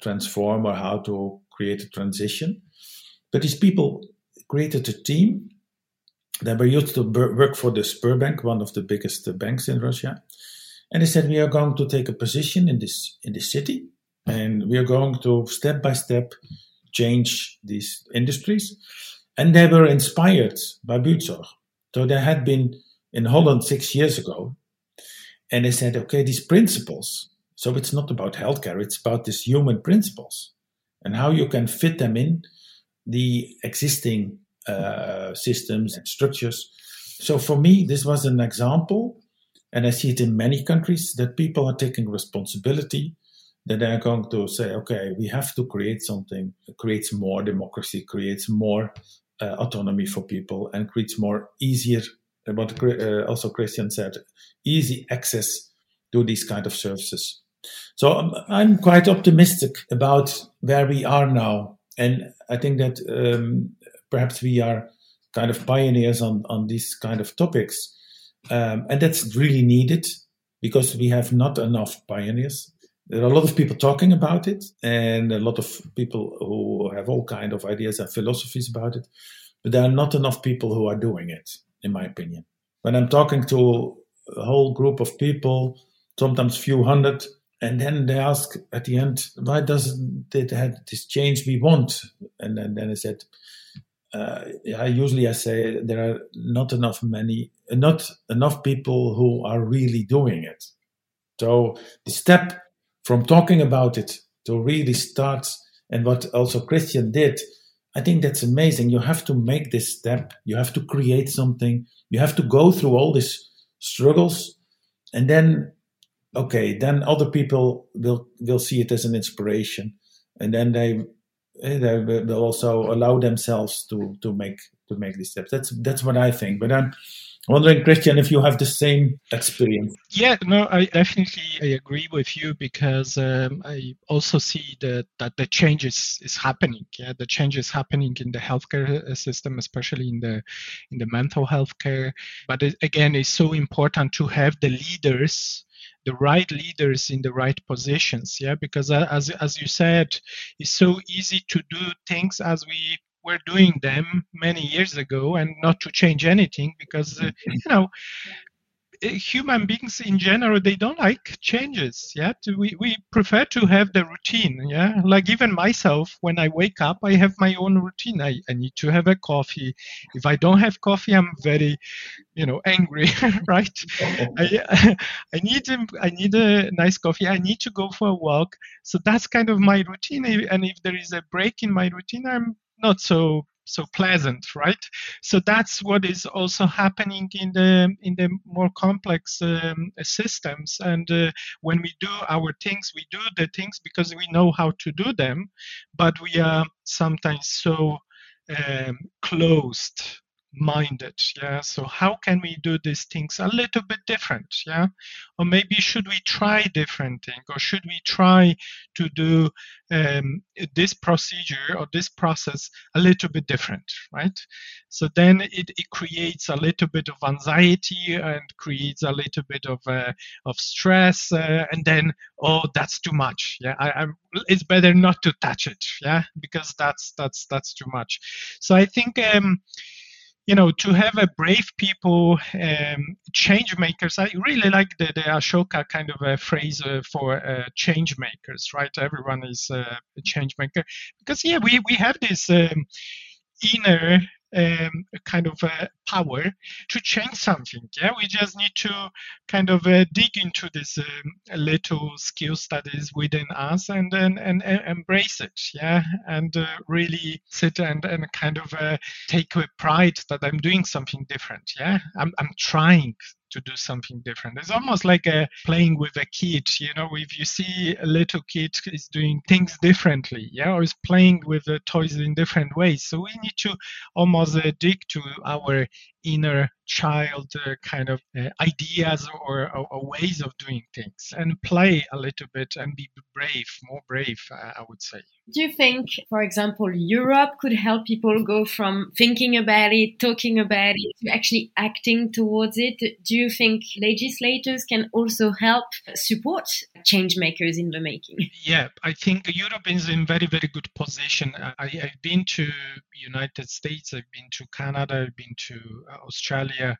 [0.00, 2.62] transform or how to create a transition.
[3.30, 4.00] But these people
[4.48, 5.50] created a team
[6.40, 10.22] that were used to work for the Sberbank, one of the biggest banks in Russia.
[10.90, 13.88] And they said, we are going to take a position in this, in this city
[14.26, 16.32] and we are going to step by step
[16.92, 18.76] change these industries.
[19.36, 21.46] And they were inspired by Buurtzorg.
[21.94, 22.74] So they had been
[23.12, 24.56] in Holland six years ago,
[25.50, 27.30] and they said, okay, these principles.
[27.54, 30.52] So it's not about healthcare; it's about these human principles
[31.04, 32.42] and how you can fit them in
[33.06, 36.70] the existing uh, systems and structures.
[37.20, 39.20] So for me, this was an example,
[39.72, 43.16] and I see it in many countries that people are taking responsibility
[43.66, 48.48] that they're going to say, okay, we have to create something creates more democracy, creates
[48.48, 48.92] more
[49.42, 52.02] uh, autonomy for people, and creates more easier,
[52.46, 54.12] what uh, also Christian said,
[54.64, 55.70] easy access
[56.12, 57.42] to these kind of services.
[57.96, 63.00] So I'm, um, I'm quite optimistic about where we are now, and I think that
[63.08, 63.70] um,
[64.10, 64.88] perhaps we are
[65.34, 67.96] kind of pioneers on on these kind of topics,
[68.50, 70.06] um, and that's really needed
[70.60, 72.71] because we have not enough pioneers
[73.08, 76.90] there are a lot of people talking about it and a lot of people who
[76.94, 79.08] have all kind of ideas and philosophies about it
[79.62, 81.50] but there are not enough people who are doing it
[81.82, 82.44] in my opinion
[82.82, 83.96] when i'm talking to
[84.36, 85.78] a whole group of people
[86.18, 87.24] sometimes few hundred
[87.60, 92.02] and then they ask at the end why doesn't it have this change we want
[92.40, 93.24] and then, then i said
[94.14, 100.02] uh, usually I say there are not enough many, not enough people who are really
[100.02, 100.64] doing it.
[101.40, 102.60] So the step
[103.04, 105.48] from talking about it to really start
[105.90, 107.40] and what also Christian did,
[107.94, 108.90] I think that's amazing.
[108.90, 110.32] You have to make this step.
[110.44, 111.86] You have to create something.
[112.10, 114.58] You have to go through all these struggles,
[115.12, 115.72] and then,
[116.34, 119.94] okay, then other people will will see it as an inspiration,
[120.40, 121.04] and then they
[121.62, 125.50] eh, they will also allow themselves to to make to make these steps.
[125.50, 126.60] That's that's what I think.
[126.60, 126.94] But I'm
[127.48, 129.94] wondering christian if you have the same experience.
[130.10, 135.36] Yeah no i definitely i agree with you because um, i also see that that
[135.36, 136.86] the changes is is happening.
[136.98, 140.42] Yeah the change is happening in the healthcare uh, system especially in the
[140.90, 142.12] in the mental health care.
[142.46, 145.64] But it, again it's so important to have the leaders
[146.04, 148.38] the right leaders in the right positions.
[148.40, 150.08] Yeah because uh, as as you said
[150.58, 155.54] it's so easy to do things as we were doing them many years ago and
[155.62, 157.88] not to change anything because uh, you know
[159.04, 162.32] uh, human beings in general they don't like changes yeah?
[162.56, 165.00] We, we prefer to have the routine yeah?
[165.04, 168.20] Like even myself when i wake up i have my own routine.
[168.20, 169.74] I, I need to have a coffee.
[170.14, 171.78] If i don't have coffee i'm very
[172.34, 173.08] you know angry
[173.48, 173.78] right?
[174.38, 174.96] I,
[175.34, 175.68] I need
[176.00, 177.26] i need a nice coffee.
[177.26, 178.56] I need to go for a walk.
[178.82, 180.24] So that's kind of my routine.
[180.50, 184.84] And if there is a break in my routine i'm not so so pleasant right?
[185.22, 190.76] So that's what is also happening in the in the more complex um, systems.
[190.80, 194.72] And uh, when we do our things we do the things because we know how
[194.80, 195.50] to do them
[195.96, 197.98] but we are sometimes so
[198.66, 200.21] um, closed
[200.54, 201.60] minded yeah?
[201.60, 204.86] So how can we do these things a little bit different yeah?
[205.38, 208.56] Or maybe should we try different thing or should we try
[208.96, 209.50] to do
[209.90, 210.42] um,
[210.74, 214.38] this procedure or this process a little bit different right?
[214.88, 219.64] So then it, it creates a little bit of anxiety and creates a little bit
[219.66, 220.12] of uh,
[220.44, 222.12] of stress uh, and then
[222.42, 223.74] oh that's too much yeah?
[223.78, 224.16] I, I'm,
[224.48, 226.24] it's better not to touch it yeah?
[226.40, 228.20] Because that's that's that's too much.
[228.60, 229.60] So i think um,
[230.46, 234.18] you know, to have a brave people, um, change makers.
[234.18, 238.70] I really like the, the Ashoka kind of a phrase uh, for uh, change makers,
[238.74, 238.90] right?
[238.98, 240.82] Everyone is uh, a change maker
[241.20, 242.86] because yeah, we we have this um,
[243.74, 244.20] inner
[244.54, 246.44] um, kind of uh, power
[246.88, 247.88] to change something.
[248.00, 249.10] Yeah, we just need to
[249.48, 254.38] kind of uh, dig into this um, little skills that is within us and then
[254.38, 255.58] and, and, embrace it.
[255.74, 260.58] Yeah, and uh, really sit and, and kind of uh, take a pride that I'm
[260.58, 261.72] doing something different.
[261.78, 263.14] Yeah, I'm I'm trying
[263.52, 264.58] to do something different.
[264.58, 266.68] It's almost like a playing with a kid.
[266.80, 270.94] You know, if you see a little kid is doing things differently, yeah, or is
[271.06, 273.04] playing with the toys in different ways.
[273.04, 273.76] So we need to
[274.14, 275.86] almost dig to our
[276.24, 281.60] inner child uh, kind of uh, ideas or, or, or, ways of doing things and
[281.62, 285.20] play a little bit and be brave, more brave, uh, I would say.
[285.52, 290.58] Do you think, for example, Europe could help people go from thinking about it, talking
[290.58, 292.98] about it, to actually acting towards it?
[293.24, 296.68] Do you think legislators can also help support
[297.04, 298.36] change makers in the making?
[298.64, 301.54] Yeah, I think Europe is in very, very good position.
[301.78, 302.68] I, have been to
[303.14, 306.96] United States, I've been to Canada, I've been to Australia,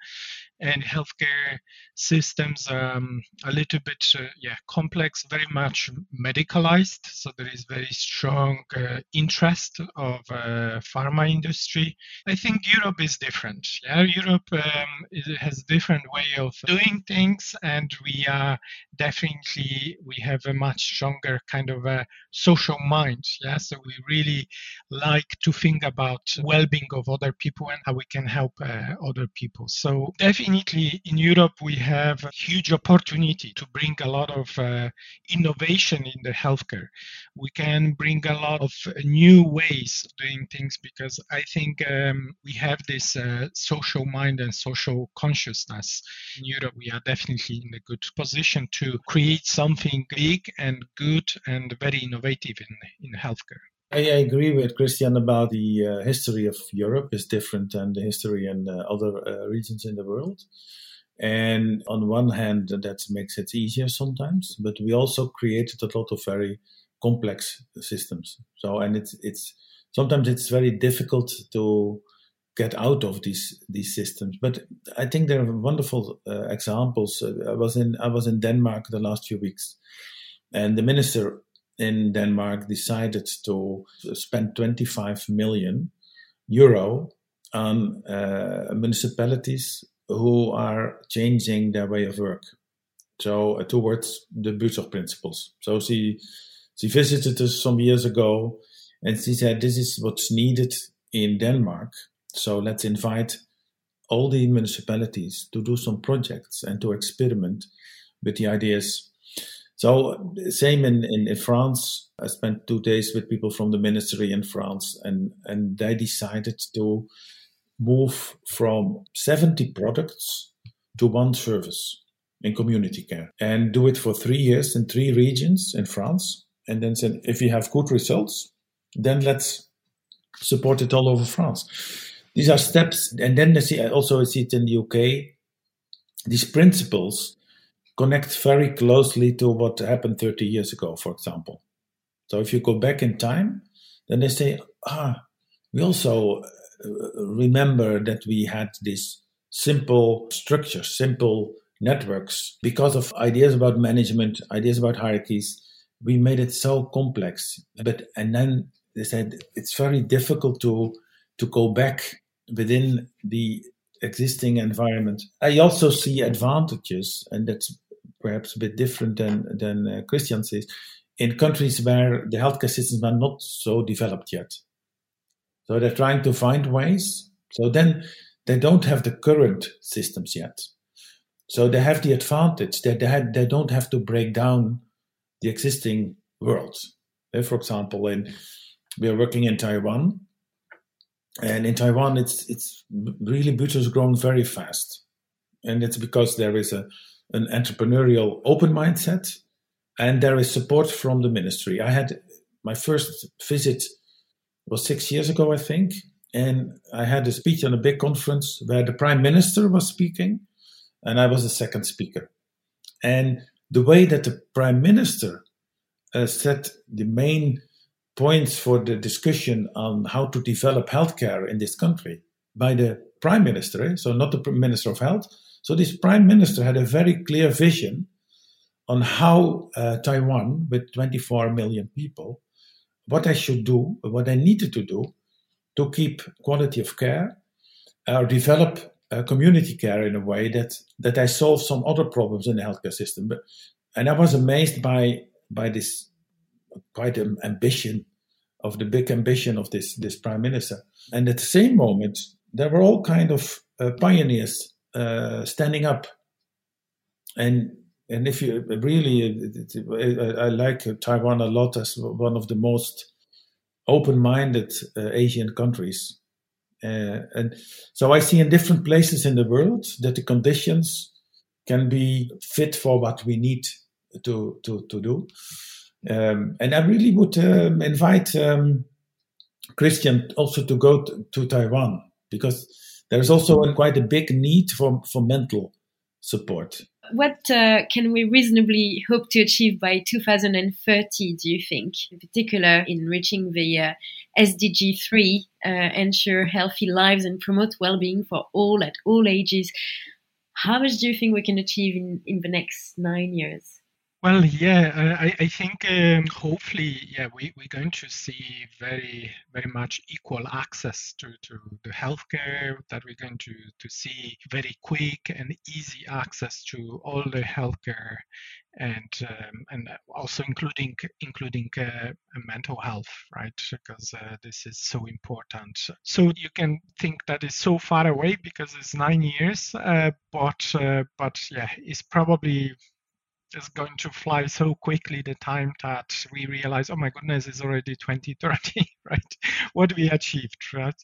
[0.63, 1.59] and healthcare
[1.95, 5.91] systems um, a little bit uh, yeah complex very much
[6.25, 7.01] medicalized.
[7.05, 11.97] So there is very strong uh, interest of uh, pharma industry.
[12.27, 14.03] I think europe is different yeah.
[14.03, 18.59] Europe um, has different way of doing things and we are
[18.97, 23.59] definitely we have a much stronger kind of a social mind yeah.
[23.59, 24.49] So we really
[24.91, 29.27] like to think about well-being of other people and how we can help uh, other
[29.35, 29.67] people.
[29.69, 34.59] So definitely definitely in Europe we have a huge opportunity to bring a lot of
[34.59, 34.91] uh,
[35.31, 36.89] innovation in the healthcare.
[37.35, 38.71] We can bring a lot of
[39.03, 44.41] new ways of doing things because I think um, we have this uh, social mind
[44.41, 46.03] and social consciousness
[46.39, 46.75] in Europe.
[46.77, 52.01] We are definitely in a good position to create something big and good and very
[52.01, 53.65] innovative in in healthcare.
[53.93, 58.47] I, agree with Christian about the uh, history of Europe is different than the history
[58.47, 60.41] in uh, other uh, regions in the world.
[61.21, 66.09] And on one hand, that makes it easier sometimes, but we also created a lot
[66.11, 66.59] of very
[67.03, 68.39] complex systems.
[68.57, 69.55] So, and it's it's
[69.93, 72.01] sometimes it's very difficult to
[72.57, 74.39] get out of these these systems.
[74.41, 74.65] But
[74.97, 77.23] I think there are wonderful uh, examples.
[77.23, 79.77] I was in I was in Denmark the last few weeks,
[80.53, 81.43] and the minister
[81.83, 85.91] in Denmark decided to spend 25 million
[86.49, 87.09] euro
[87.53, 92.43] on uh, municipalities who are changing their way of work.
[93.21, 95.55] So uh, towards the Buurtzorg principles.
[95.61, 96.19] So she
[96.77, 98.59] she visited us some years ago,
[99.03, 100.75] and she said this is what's needed
[101.13, 101.93] in Denmark.
[102.35, 103.37] So let's invite
[104.09, 107.67] all the municipalities to do some projects and to experiment
[108.23, 109.12] with the ideas
[109.83, 112.09] so same in, in, in, France.
[112.21, 116.63] I spent two days with people from the ministry in France, and and they decided
[116.77, 117.09] to
[117.81, 120.53] move from 70 products
[120.99, 122.01] to one service
[122.43, 126.47] in community care and do it for three years in three regions in France.
[126.69, 128.53] And then said, if you have good results,
[128.95, 129.69] then let's
[130.37, 131.69] support it all over France.
[132.37, 135.35] These are steps, and then I see, also I see it in the UK.
[136.25, 137.37] These principles
[137.97, 141.63] connect very closely to what happened 30 years ago, for example.
[142.29, 143.63] So if you go back in time,
[144.09, 145.23] then they say, ah,
[145.73, 146.43] we also
[146.85, 152.57] uh, remember that we had this simple structure, simple networks.
[152.63, 155.61] Because of ideas about management, ideas about hierarchies,
[156.03, 157.61] we made it so complex.
[157.83, 160.95] But and then they said it's very difficult to
[161.39, 162.17] to go back
[162.57, 163.63] within the
[164.03, 165.23] existing environment.
[165.41, 167.77] I also see advantages, and that's
[168.23, 170.67] perhaps a bit different than than uh, Christian says,
[171.19, 174.55] in countries where the healthcare systems are not so developed yet.
[175.65, 177.31] So they're trying to find ways.
[177.53, 178.05] So then
[178.47, 180.61] they don't have the current systems yet.
[181.49, 184.81] So they have the advantage that they, had, they don't have to break down
[185.43, 186.77] the existing world.
[187.45, 188.33] For example, in,
[188.99, 190.21] we are working in Taiwan,
[191.41, 192.85] and in Taiwan, it's it's
[193.21, 195.03] really Buurtzorg growing very fast,
[195.65, 196.87] and it's because there is a
[197.33, 199.39] an entrepreneurial open mindset
[199.99, 201.81] and there is support from the ministry.
[201.81, 202.21] I had
[202.65, 203.85] my first visit
[204.67, 205.93] was six years ago, I think,
[206.33, 210.41] and I had a speech on a big conference where the prime minister was speaking,
[211.03, 212.31] and I was the second speaker.
[213.03, 215.45] And the way that the prime minister
[216.15, 217.61] uh, set the main
[218.17, 222.23] points for the discussion on how to develop healthcare in this country
[222.55, 223.97] by the prime minister, eh?
[223.97, 225.27] so not the minister of health,
[225.63, 228.09] so this prime minister had a very clear vision
[228.89, 232.43] on how uh, Taiwan, with 24 million people,
[233.07, 235.15] what I should do, what I needed to do
[235.77, 237.39] to keep quality of care,
[238.07, 242.47] uh, develop uh, community care in a way that that I solve some other problems
[242.47, 243.29] in the healthcare system.
[243.29, 243.39] But,
[243.95, 246.11] and I was amazed by by this
[246.95, 248.07] quite ambition
[248.65, 250.83] of the big ambition of this this prime minister.
[251.13, 252.19] And at the same moment,
[252.53, 256.07] there were all kind of uh, pioneers uh, standing up.
[257.37, 257.73] And
[258.09, 259.41] and if you really,
[260.39, 263.11] I, like Taiwan a lot as one of the most
[263.89, 266.19] open-minded uh, Asian countries.
[266.85, 267.55] Uh, and
[267.95, 271.11] so I see in different places in the world that the conditions
[271.67, 273.65] can be fit for what we need
[274.25, 275.27] to to to do.
[276.11, 278.85] Um, and I really would um, invite um,
[279.77, 282.67] Christian also to go to, to Taiwan because
[283.11, 285.73] there's also a, quite a big need for, for mental
[286.21, 286.81] support.
[287.13, 292.85] What uh, can we reasonably hope to achieve by 2030, do you think, in particular
[292.87, 293.93] in reaching the uh,
[294.39, 299.71] SDG 3, uh, ensure healthy lives and promote well being for all at all ages?
[300.55, 303.82] How much do you think we can achieve in, in the next nine years?
[304.23, 309.69] Well, yeah, I, I think um, hopefully, yeah, we, we're going to see very, very
[309.73, 315.21] much equal access to, to the healthcare, that we're going to, to see very quick
[315.35, 318.17] and easy access to all the healthcare
[318.79, 322.13] and um, and also including including uh,
[322.47, 323.53] mental health right?
[323.71, 325.79] Because uh, this is so important.
[326.05, 330.75] So you can think that is so far away because it's nine years uh, but
[330.81, 332.73] uh, but yeah it's probably
[333.55, 337.61] is going to fly so quickly the time that we realize oh my goodness it's
[337.61, 339.37] already 2030 right?
[339.73, 340.95] What we achieved right?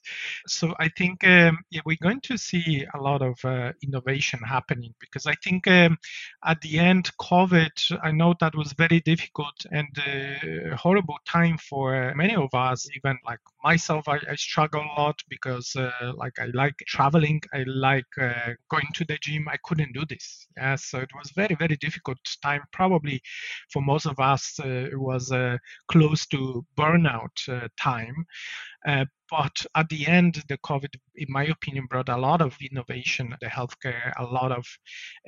[0.47, 4.95] So i think um, yeah we're going to see a lot of uh, innovation happening
[5.01, 5.97] because i think um,
[6.45, 7.73] at the end covid
[8.03, 12.87] i know that was very difficult and a uh, horrible time for many of us.
[12.97, 17.41] Even like myself i, I struggle a lot because uh, like i like traveling.
[17.53, 19.49] I like uh, going to the gym.
[19.49, 20.47] I couldn't do this.
[20.57, 22.63] Yeah so it was very very difficult time.
[22.73, 23.21] Probably
[23.73, 25.57] for most of us uh, it was uh,
[25.91, 28.27] close to burnout uh, time
[28.87, 33.35] uh, but at the end, the COVID, in my opinion, brought a lot of innovation,
[33.41, 34.65] the healthcare, a lot of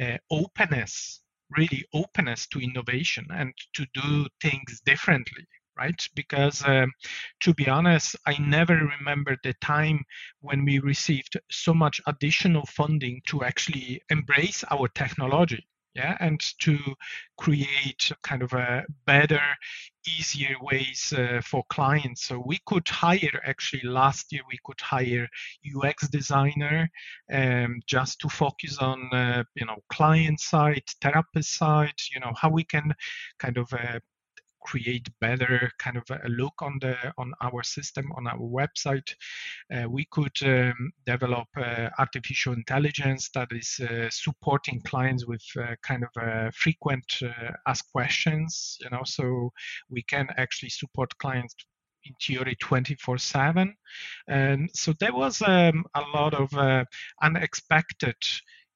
[0.00, 5.46] uh, openness, really openness to innovation and to do things differently
[5.78, 6.06] right?
[6.14, 6.92] Because um,
[7.40, 10.04] to be honest, I never remember the time
[10.40, 15.66] when we received so much additional funding to actually embrace our technology.
[16.00, 16.78] Yeah, and to
[17.36, 19.42] create kind of a better,
[20.18, 22.24] easier ways uh, for clients.
[22.24, 25.28] So we could hire actually last year we could hire
[25.76, 26.88] UX designer
[27.30, 31.98] um, just to focus on uh, you know client side, therapist side.
[32.14, 32.94] You know how we can
[33.38, 34.00] kind of uh,
[34.60, 39.14] create better kind of a look on the on our system on our website.
[39.74, 45.74] Uh, we could um, develop uh, artificial intelligence that is uh, supporting clients with uh,
[45.82, 49.50] kind of uh, frequent uh, ask questions you know so
[49.88, 51.54] we can actually support clients
[52.04, 53.74] in theory 24 7
[54.28, 56.50] and so there was um, a lot of
[57.22, 58.16] unexpected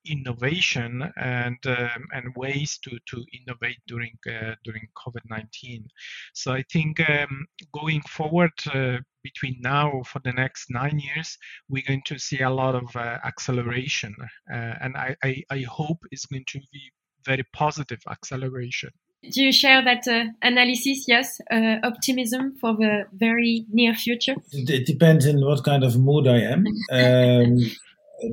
[0.06, 5.86] innovation and um, and ways to to innovate during uh, during COVID-19.
[6.34, 11.38] So I think um, going forward uh, between now for the next nine years,
[11.68, 14.14] we're going to see a lot of uh, acceleration,
[14.52, 16.92] uh, and I, I, I hope it's going to be
[17.24, 18.90] very positive acceleration.
[19.30, 21.06] Do you share that uh, analysis?
[21.08, 24.34] Yes, uh, optimism for the very near future.
[24.52, 26.66] It depends on what kind of mood I am.
[26.92, 27.58] Um,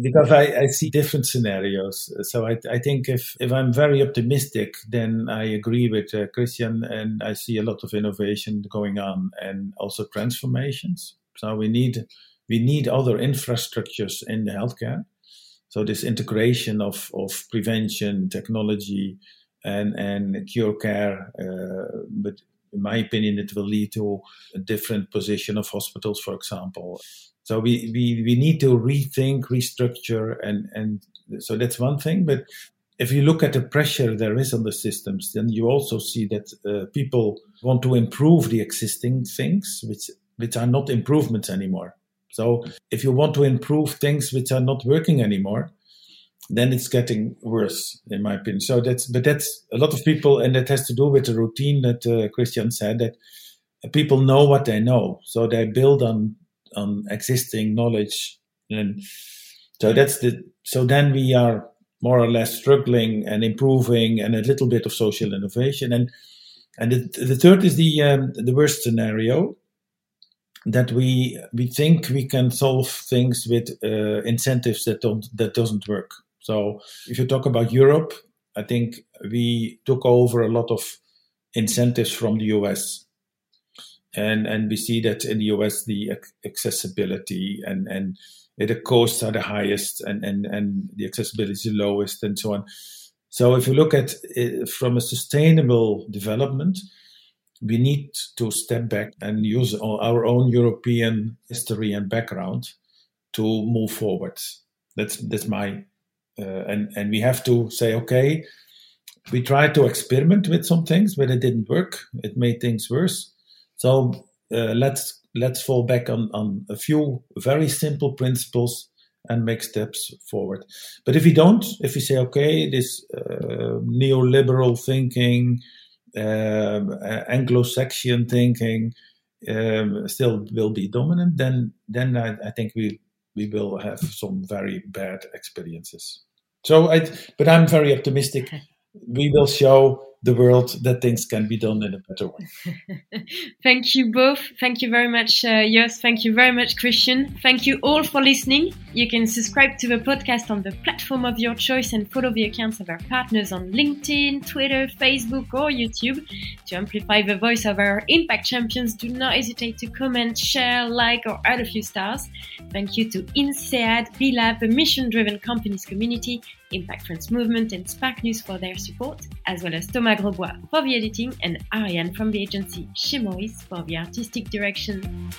[0.01, 2.13] because I, I, see different scenarios.
[2.23, 6.83] So I, I, think if, if I'm very optimistic, then I agree with uh, Christian,
[6.83, 11.15] and I see a lot of innovation going on and also transformations.
[11.37, 12.05] So we need
[12.49, 15.05] we need other infrastructures in the healthcare.
[15.69, 19.17] So this integration of, of prevention, technology,
[19.63, 22.41] and and cure care, uh, but
[22.73, 24.21] in my opinion, it will lead to
[24.55, 27.01] a different position of hospitals, for example.
[27.43, 31.01] So we, we, we need to rethink, restructure, and, and
[31.39, 32.25] so that's one thing.
[32.25, 32.45] But
[32.99, 36.27] if you look at the pressure there is on the systems, then you also see
[36.27, 41.95] that uh, people want to improve the existing things, which which are not improvements anymore.
[42.29, 45.71] So if you want to improve things which are not working anymore,
[46.49, 48.61] then it's getting worse, in my opinion.
[48.61, 51.33] So that's but that's a lot of people, and that has to do with the
[51.33, 53.17] routine that uh, Christian said that
[53.93, 56.35] people know what they know, so they build on
[56.75, 58.37] on existing knowledge.
[58.69, 59.01] And
[59.81, 61.67] so that's the so then we are
[62.01, 65.93] more or less struggling and improving and a little bit of social innovation.
[65.93, 66.09] And
[66.77, 69.55] and the, the third is the um, the worst scenario
[70.65, 75.87] that we we think we can solve things with uh, incentives that don't that doesn't
[75.87, 76.11] work.
[76.39, 78.13] So if you talk about Europe
[78.55, 78.97] I think
[79.29, 80.97] we took over a lot of
[81.53, 83.05] incentives from the US
[84.15, 86.11] and and we see that in the US the
[86.45, 88.17] accessibility and and
[88.57, 92.53] the costs are the highest and and and the accessibility is the lowest and so
[92.53, 92.65] on.
[93.29, 96.79] So if you look at it from a sustainable development,
[97.61, 102.71] we need to step back and use our own European history and background
[103.33, 104.37] to move forward.
[104.97, 105.83] That's that's my
[106.37, 108.43] uh, and and we have to say okay.
[109.31, 111.99] We tried to experiment with some things, but it didn't work.
[112.23, 113.31] It made things worse.
[113.81, 114.13] So
[114.53, 118.89] uh, let's let's fall back on on a few very simple principles
[119.27, 120.63] and make steps forward.
[121.03, 125.61] But if we don't, if we say okay, this uh, neoliberal thinking,
[126.15, 126.93] um,
[127.27, 128.93] Anglo-Saxon thinking
[129.49, 132.99] um, still will be dominant, then then I, I think we
[133.35, 136.21] we will have some very bad experiences.
[136.65, 136.99] So, I,
[137.39, 138.53] but I'm very optimistic.
[139.07, 143.25] We will show the world that things can be done in a better way.
[143.63, 144.39] Thank you both.
[144.59, 145.63] Thank you very much, uh.
[145.89, 147.35] Thank you very much, Christian.
[147.41, 148.73] Thank you all for listening.
[148.93, 152.43] You can subscribe to the podcast on the platform of your choice and follow the
[152.43, 156.23] accounts of our partners on LinkedIn, Twitter, Facebook, or YouTube.
[156.67, 161.23] To amplify the voice of our impact champions, do not hesitate to comment, share, like,
[161.25, 162.29] or add a few stars.
[162.71, 167.89] Thank you to INSEAD, B Lab, the mission driven companies community, Impact France Movement, and
[167.89, 172.13] Spark News for their support, as well as Thomas Grosbois for the editing and Ariane
[172.13, 175.31] from the agency Chez Maurice for the artistic direction.